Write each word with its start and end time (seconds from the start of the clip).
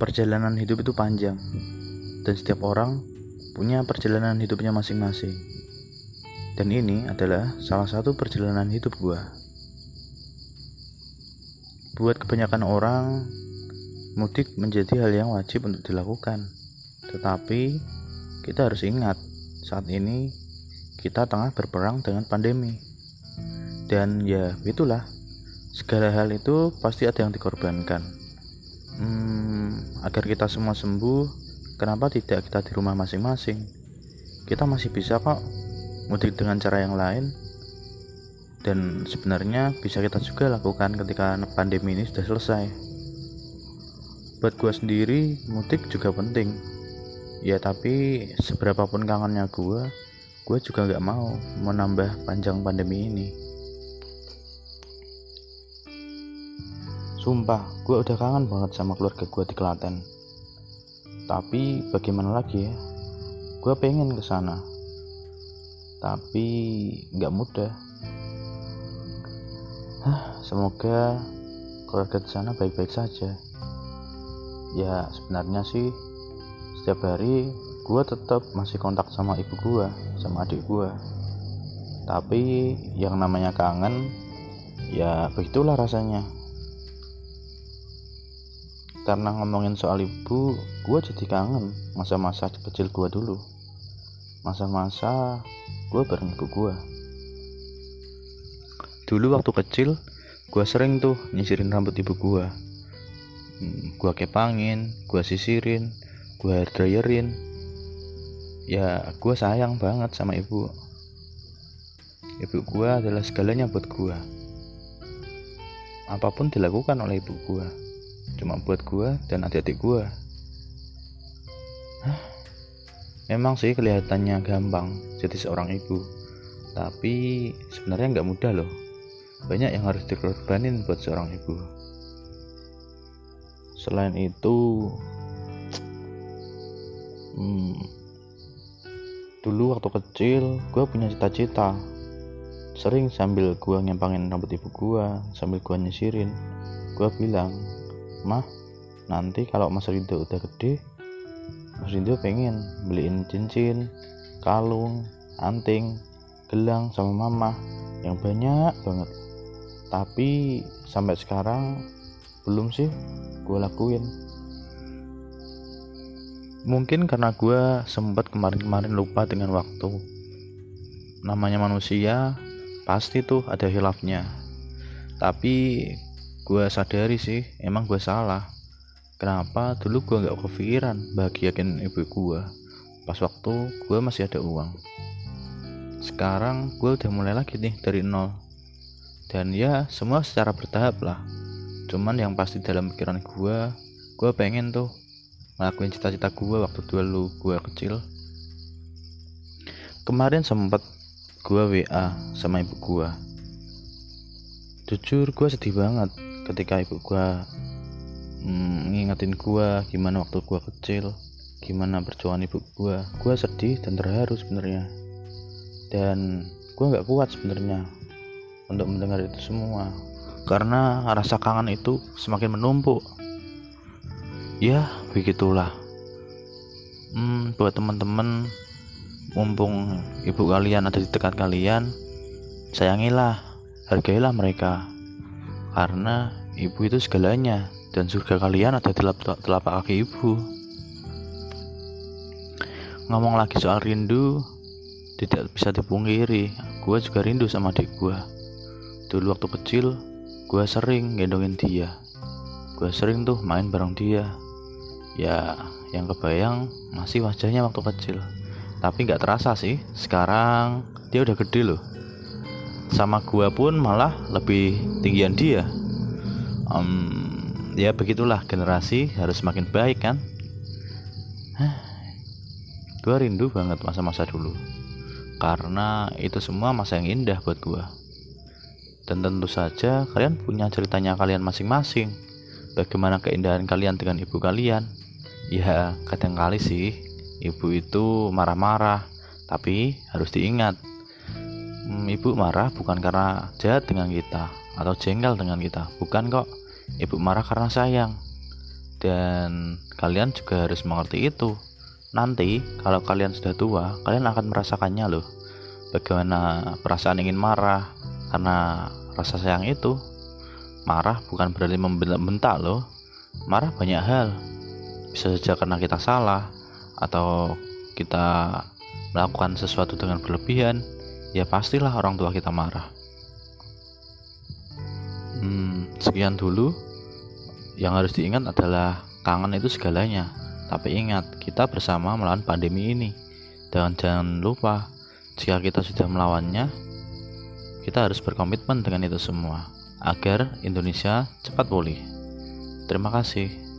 perjalanan 0.00 0.56
hidup 0.56 0.80
itu 0.80 0.96
panjang 0.96 1.36
dan 2.24 2.32
setiap 2.32 2.64
orang 2.64 3.04
punya 3.52 3.84
perjalanan 3.84 4.40
hidupnya 4.40 4.72
masing-masing. 4.72 5.36
Dan 6.56 6.72
ini 6.72 7.04
adalah 7.04 7.52
salah 7.60 7.84
satu 7.84 8.16
perjalanan 8.16 8.72
hidup 8.72 8.96
gua. 8.96 9.20
Buat 12.00 12.16
kebanyakan 12.24 12.64
orang, 12.64 13.28
mudik 14.16 14.56
menjadi 14.56 15.04
hal 15.04 15.12
yang 15.12 15.28
wajib 15.36 15.68
untuk 15.68 15.84
dilakukan. 15.84 16.48
Tetapi 17.12 17.76
kita 18.48 18.72
harus 18.72 18.80
ingat, 18.88 19.20
saat 19.68 19.84
ini 19.92 20.32
kita 20.96 21.28
tengah 21.28 21.52
berperang 21.52 22.00
dengan 22.00 22.24
pandemi. 22.24 22.80
Dan 23.84 24.24
ya, 24.24 24.56
itulah. 24.64 25.04
Segala 25.76 26.12
hal 26.12 26.32
itu 26.32 26.72
pasti 26.80 27.06
ada 27.06 27.24
yang 27.24 27.32
dikorbankan 27.32 28.20
hmm, 29.00 29.39
agar 30.04 30.24
kita 30.24 30.46
semua 30.48 30.72
sembuh 30.72 31.28
kenapa 31.76 32.12
tidak 32.12 32.48
kita 32.48 32.60
di 32.64 32.70
rumah 32.76 32.96
masing-masing? 32.96 33.64
Kita 34.44 34.64
masih 34.64 34.92
bisa 34.92 35.20
kok 35.20 35.40
mudik 36.08 36.36
dengan 36.36 36.60
cara 36.60 36.84
yang 36.84 36.96
lain. 36.96 37.32
Dan 38.60 39.08
sebenarnya 39.08 39.72
bisa 39.80 40.04
kita 40.04 40.20
juga 40.20 40.52
lakukan 40.52 40.92
ketika 41.00 41.40
pandemi 41.56 41.96
ini 41.96 42.04
sudah 42.04 42.24
selesai. 42.28 42.64
Buat 44.44 44.60
gue 44.60 44.72
sendiri 44.72 45.20
mudik 45.48 45.88
juga 45.88 46.12
penting. 46.12 46.52
Ya 47.40 47.56
tapi 47.56 48.28
seberapapun 48.36 49.08
kangennya 49.08 49.48
gue 49.48 49.88
gue 50.44 50.58
juga 50.60 50.84
gak 50.90 51.04
mau 51.04 51.38
menambah 51.62 52.26
panjang 52.28 52.60
pandemi 52.60 53.06
ini 53.06 53.39
Sumpah, 57.20 57.68
gue 57.84 58.00
udah 58.00 58.16
kangen 58.16 58.48
banget 58.48 58.80
sama 58.80 58.96
keluarga 58.96 59.28
gue 59.28 59.44
di 59.44 59.52
Klaten. 59.52 60.00
Tapi 61.28 61.84
bagaimana 61.92 62.40
lagi 62.40 62.64
ya? 62.64 62.72
Gue 63.60 63.76
pengen 63.76 64.16
ke 64.16 64.24
sana. 64.24 64.56
Tapi 66.00 66.48
nggak 67.12 67.28
mudah. 67.28 67.68
Hah, 70.00 70.40
semoga 70.40 71.20
keluarga 71.92 72.24
di 72.24 72.30
sana 72.32 72.56
baik-baik 72.56 72.88
saja. 72.88 73.36
Ya, 74.72 75.04
sebenarnya 75.12 75.60
sih 75.68 75.92
setiap 76.80 77.04
hari 77.04 77.52
gue 77.84 78.02
tetap 78.08 78.48
masih 78.56 78.80
kontak 78.80 79.12
sama 79.12 79.36
ibu 79.36 79.60
gue, 79.60 79.92
sama 80.24 80.48
adik 80.48 80.64
gue. 80.64 80.88
Tapi 82.08 82.40
yang 82.96 83.20
namanya 83.20 83.52
kangen, 83.52 84.08
ya 84.88 85.28
begitulah 85.36 85.76
rasanya 85.76 86.39
karena 89.08 89.32
ngomongin 89.32 89.76
soal 89.76 90.04
ibu 90.04 90.56
gue 90.84 90.98
jadi 91.00 91.24
kangen 91.24 91.72
masa-masa 91.96 92.52
kecil 92.52 92.92
gue 92.92 93.08
dulu. 93.08 93.36
Masa-masa 94.44 95.40
gue 95.92 96.02
bareng 96.04 96.32
ibu 96.36 96.46
gue 96.48 96.74
dulu 99.10 99.34
waktu 99.34 99.50
kecil 99.50 99.98
gue 100.54 100.62
sering 100.62 101.02
tuh 101.02 101.18
nyisirin 101.34 101.66
rambut 101.66 101.98
ibu 101.98 102.14
gue 102.14 102.46
hmm, 103.58 103.98
gue 103.98 104.12
kepangin 104.14 104.94
gue 105.10 105.22
sisirin 105.26 105.90
gue 106.38 106.52
hair 106.54 106.70
dryerin. 106.70 107.34
Ya 108.70 109.02
gue 109.18 109.34
sayang 109.34 109.82
banget 109.82 110.14
sama 110.14 110.38
ibu. 110.38 110.70
Ibu 112.40 112.62
gue 112.64 112.88
adalah 112.88 113.20
segalanya 113.20 113.66
buat 113.66 113.84
gue 113.90 114.16
apa 116.10 116.26
pun 116.34 116.50
dilakukan 116.50 116.98
oleh 116.98 117.22
ibu 117.22 117.34
gue 117.46 117.89
cuma 118.40 118.56
buat 118.64 118.80
gue 118.80 119.20
dan 119.28 119.44
adik-adik 119.44 119.76
gue 119.76 120.08
memang 123.28 123.60
sih 123.60 123.76
kelihatannya 123.76 124.40
gampang 124.40 124.96
jadi 125.20 125.36
seorang 125.36 125.68
ibu 125.76 126.20
tapi 126.74 127.50
sebenarnya 127.74 128.18
nggak 128.18 128.28
mudah 128.28 128.52
loh. 128.62 128.70
Banyak 129.48 129.74
yang 129.74 129.84
harus 129.88 130.04
dikorbanin 130.06 130.84
buat 130.84 131.00
seorang 131.00 131.32
ibu. 131.32 131.56
Selain 133.74 134.12
itu 134.14 134.88
hmm, 137.34 137.74
dulu 139.40 139.74
waktu 139.74 139.88
kecil 139.88 140.42
gue 140.70 140.84
punya 140.86 141.08
cita-cita. 141.10 141.74
Sering 142.76 143.10
sambil 143.12 143.56
gue 143.56 143.76
ngempangin 143.80 144.30
rambut 144.30 144.52
ibu 144.52 144.68
gue 144.72 145.04
sambil 145.36 145.60
gue 145.60 145.76
nyisirin 145.76 146.32
gue 146.96 147.08
bilang 147.20 147.52
mah 148.24 148.44
nanti 149.10 149.48
kalau 149.48 149.72
Mas 149.72 149.90
Rido 149.90 150.22
udah 150.22 150.38
gede 150.38 150.78
Mas 151.80 151.92
Rido 151.92 152.16
pengen 152.20 152.60
beliin 152.86 153.24
cincin 153.28 153.88
kalung 154.44 155.04
anting 155.40 155.96
gelang 156.52 156.92
sama 156.92 157.28
mama 157.28 157.50
yang 158.04 158.16
banyak 158.18 158.74
banget. 158.84 159.10
Tapi 159.88 160.60
sampai 160.88 161.14
sekarang 161.16 161.84
belum 162.44 162.72
sih 162.74 162.88
gue 163.44 163.58
lakuin. 163.58 164.02
Mungkin 166.68 167.08
karena 167.08 167.32
gue 167.32 167.84
sempat 167.88 168.28
kemarin-kemarin 168.28 168.92
lupa 168.92 169.24
dengan 169.24 169.54
waktu. 169.56 169.90
Namanya 171.24 171.60
manusia 171.60 172.36
pasti 172.84 173.24
tuh 173.24 173.44
ada 173.48 173.68
hilafnya 173.68 174.40
tapi 175.20 175.84
gue 176.50 176.66
sadari 176.66 177.14
sih 177.14 177.46
emang 177.62 177.86
gue 177.86 178.02
salah. 178.02 178.42
Kenapa? 179.22 179.78
Dulu 179.78 180.02
gue 180.02 180.16
nggak 180.26 180.34
kepikiran 180.34 181.14
bahagiain 181.14 181.78
ibu 181.78 182.02
gue 182.02 182.42
pas 183.06 183.14
waktu 183.22 183.70
gue 183.86 183.98
masih 184.02 184.26
ada 184.26 184.42
uang. 184.42 184.74
Sekarang 186.02 186.74
gue 186.82 186.98
udah 186.98 187.06
mulai 187.14 187.38
lagi 187.38 187.54
nih 187.54 187.78
dari 187.78 188.02
nol. 188.02 188.34
Dan 189.30 189.54
ya 189.54 189.86
semua 189.94 190.26
secara 190.26 190.50
bertahap 190.50 190.98
lah. 191.06 191.22
Cuman 191.86 192.18
yang 192.18 192.34
pasti 192.34 192.58
dalam 192.58 192.90
pikiran 192.90 193.22
gue 193.22 193.70
gue 194.18 194.30
pengen 194.34 194.74
tuh 194.74 194.90
ngelakuin 195.62 195.94
cita-cita 195.94 196.34
gue 196.34 196.58
waktu 196.66 196.82
dulu 196.82 197.30
gue 197.38 197.62
kecil. 197.70 198.02
Kemarin 200.02 200.42
sempet 200.42 200.82
gue 201.46 201.86
WA 201.86 202.10
sama 202.34 202.58
ibu 202.58 202.74
gue 202.82 203.30
jujur 204.90 205.30
gue 205.30 205.46
sedih 205.46 205.78
banget 205.78 206.10
ketika 206.48 206.80
ibu 206.80 206.96
gua 207.02 207.44
mm, 208.44 208.94
ngingetin 208.94 209.36
gua 209.36 209.82
gimana 209.88 210.24
waktu 210.24 210.40
gua 210.44 210.60
kecil 210.64 211.12
gimana 211.60 212.00
perjuangan 212.00 212.44
ibu 212.44 212.58
gua. 212.76 213.04
Gua 213.20 213.36
sedih 213.36 213.76
dan 213.84 214.00
terharu 214.00 214.34
sebenarnya. 214.36 214.88
Dan 215.92 216.48
gua 216.74 216.96
nggak 216.96 217.06
kuat 217.06 217.28
sebenarnya 217.32 217.84
untuk 218.72 218.88
mendengar 218.88 219.20
itu 219.20 219.52
semua. 219.52 219.92
Karena 220.48 221.04
rasa 221.12 221.36
kangen 221.36 221.68
itu 221.68 222.00
semakin 222.16 222.56
menumpuk. 222.56 223.04
Ya 224.60 224.88
begitulah. 225.12 225.72
Hmm, 227.12 227.52
buat 227.58 227.74
teman-teman 227.74 228.48
mumpung 229.34 230.02
ibu 230.26 230.42
kalian 230.42 230.90
ada 230.90 230.98
di 230.98 231.06
dekat 231.06 231.38
kalian 231.38 231.86
sayangilah 232.74 233.38
hargailah 233.86 234.34
mereka 234.34 234.86
karena 235.74 236.34
ibu 236.58 236.80
itu 236.86 236.98
segalanya 236.98 237.70
dan 237.94 238.06
surga 238.06 238.42
kalian 238.42 238.78
ada 238.78 238.90
di 238.90 239.02
telapak 239.42 239.72
kaki 239.82 240.06
ibu. 240.06 240.38
Ngomong 243.10 243.34
lagi 243.34 243.58
soal 243.58 243.82
rindu 243.82 244.38
tidak 245.18 245.50
bisa 245.52 245.74
dipungkiri 245.74 246.54
gue 246.80 246.96
juga 247.02 247.20
rindu 247.20 247.44
sama 247.44 247.74
adik 247.74 247.92
gue 248.00 248.16
dulu 249.10 249.34
waktu 249.34 249.50
kecil 249.58 249.86
gue 250.46 250.64
sering 250.70 251.18
gendongin 251.18 251.58
dia. 251.58 251.98
Gue 252.78 252.94
sering 252.94 253.26
tuh 253.26 253.42
main 253.42 253.68
bareng 253.68 253.92
dia. 253.98 254.30
Ya 255.18 255.58
yang 255.90 256.06
kebayang 256.06 256.70
masih 256.94 257.26
wajahnya 257.26 257.66
waktu 257.66 257.82
kecil. 257.82 258.16
Tapi 258.78 259.04
nggak 259.04 259.20
terasa 259.20 259.58
sih 259.58 259.82
sekarang 259.92 260.86
dia 261.10 261.26
udah 261.26 261.34
gede 261.34 261.74
loh 261.74 261.89
sama 262.90 263.22
gua 263.22 263.48
pun 263.50 263.78
malah 263.78 264.12
lebih 264.30 264.76
tinggian 265.00 265.34
dia. 265.38 265.66
Um, 266.70 267.74
ya 267.74 267.94
begitulah 267.94 268.42
generasi 268.46 269.10
harus 269.18 269.42
semakin 269.42 269.66
baik 269.70 270.02
kan? 270.02 270.18
Gua 273.00 273.16
rindu 273.16 273.48
banget 273.48 273.80
masa-masa 273.80 274.28
dulu. 274.28 274.52
Karena 275.40 276.12
itu 276.20 276.36
semua 276.42 276.76
masa 276.76 277.00
yang 277.00 277.08
indah 277.08 277.40
buat 277.40 277.56
gua. 277.64 277.88
Dan 279.08 279.24
tentu 279.24 279.48
saja 279.48 280.04
kalian 280.12 280.36
punya 280.36 280.68
ceritanya 280.68 281.16
kalian 281.16 281.40
masing-masing. 281.40 282.12
Bagaimana 282.76 283.18
keindahan 283.18 283.64
kalian 283.64 283.96
dengan 283.96 284.20
ibu 284.20 284.36
kalian? 284.36 284.84
Ya 285.50 285.98
kadang 286.06 286.38
kali 286.38 286.60
sih 286.62 286.94
ibu 287.40 287.72
itu 287.72 288.30
marah-marah 288.30 289.02
tapi 289.48 289.98
harus 290.14 290.30
diingat 290.30 290.78
hmm, 291.90 292.06
ibu 292.14 292.38
marah 292.38 292.70
bukan 292.70 293.02
karena 293.02 293.50
jahat 293.58 293.90
dengan 293.90 294.06
kita 294.06 294.46
atau 294.78 294.94
jengkel 294.94 295.34
dengan 295.34 295.58
kita 295.58 295.90
bukan 295.98 296.30
kok 296.30 296.46
ibu 297.02 297.18
marah 297.18 297.42
karena 297.42 297.66
sayang 297.66 298.14
dan 299.00 299.80
kalian 299.96 300.30
juga 300.30 300.68
harus 300.68 300.84
mengerti 300.84 301.26
itu. 301.26 301.56
Nanti 302.12 302.60
kalau 302.84 303.00
kalian 303.00 303.32
sudah 303.32 303.56
tua, 303.56 303.84
kalian 304.04 304.28
akan 304.28 304.52
merasakannya 304.52 305.08
loh. 305.08 305.24
Bagaimana 305.90 306.74
perasaan 306.84 307.18
ingin 307.18 307.34
marah 307.34 307.88
karena 308.30 308.86
rasa 309.16 309.40
sayang 309.40 309.66
itu. 309.66 309.96
Marah 310.84 311.18
bukan 311.32 311.50
berarti 311.56 311.80
membentak 311.80 312.60
loh. 312.60 312.84
Marah 313.48 313.72
banyak 313.72 314.00
hal. 314.04 314.36
Bisa 315.10 315.34
saja 315.34 315.56
karena 315.58 315.80
kita 315.80 315.98
salah 315.98 316.52
atau 317.00 317.56
kita 317.96 318.60
melakukan 319.10 319.58
sesuatu 319.58 319.98
dengan 319.98 320.22
berlebihan, 320.22 320.84
ya 321.36 321.46
pastilah 321.46 321.92
orang 321.94 322.18
tua 322.18 322.34
kita 322.34 322.50
marah. 322.50 322.90
Hmm, 325.40 325.88
sekian 326.02 326.36
dulu. 326.36 326.74
Yang 327.80 327.92
harus 327.96 328.12
diingat 328.12 328.44
adalah 328.44 329.08
kangen 329.24 329.56
itu 329.56 329.72
segalanya. 329.72 330.28
Tapi 330.68 330.92
ingat, 331.00 331.40
kita 331.40 331.64
bersama 331.64 332.12
melawan 332.14 332.44
pandemi 332.44 332.92
ini. 332.92 333.10
Dan 333.72 333.96
jangan 333.96 334.44
lupa, 334.44 334.92
jika 335.40 335.62
kita 335.64 335.80
sudah 335.80 336.04
melawannya, 336.04 336.68
kita 337.88 338.04
harus 338.04 338.20
berkomitmen 338.20 338.84
dengan 338.84 339.08
itu 339.08 339.16
semua 339.16 339.64
agar 340.00 340.52
Indonesia 340.60 341.28
cepat 341.40 341.66
pulih. 341.68 341.96
Terima 342.88 343.08
kasih. 343.08 343.69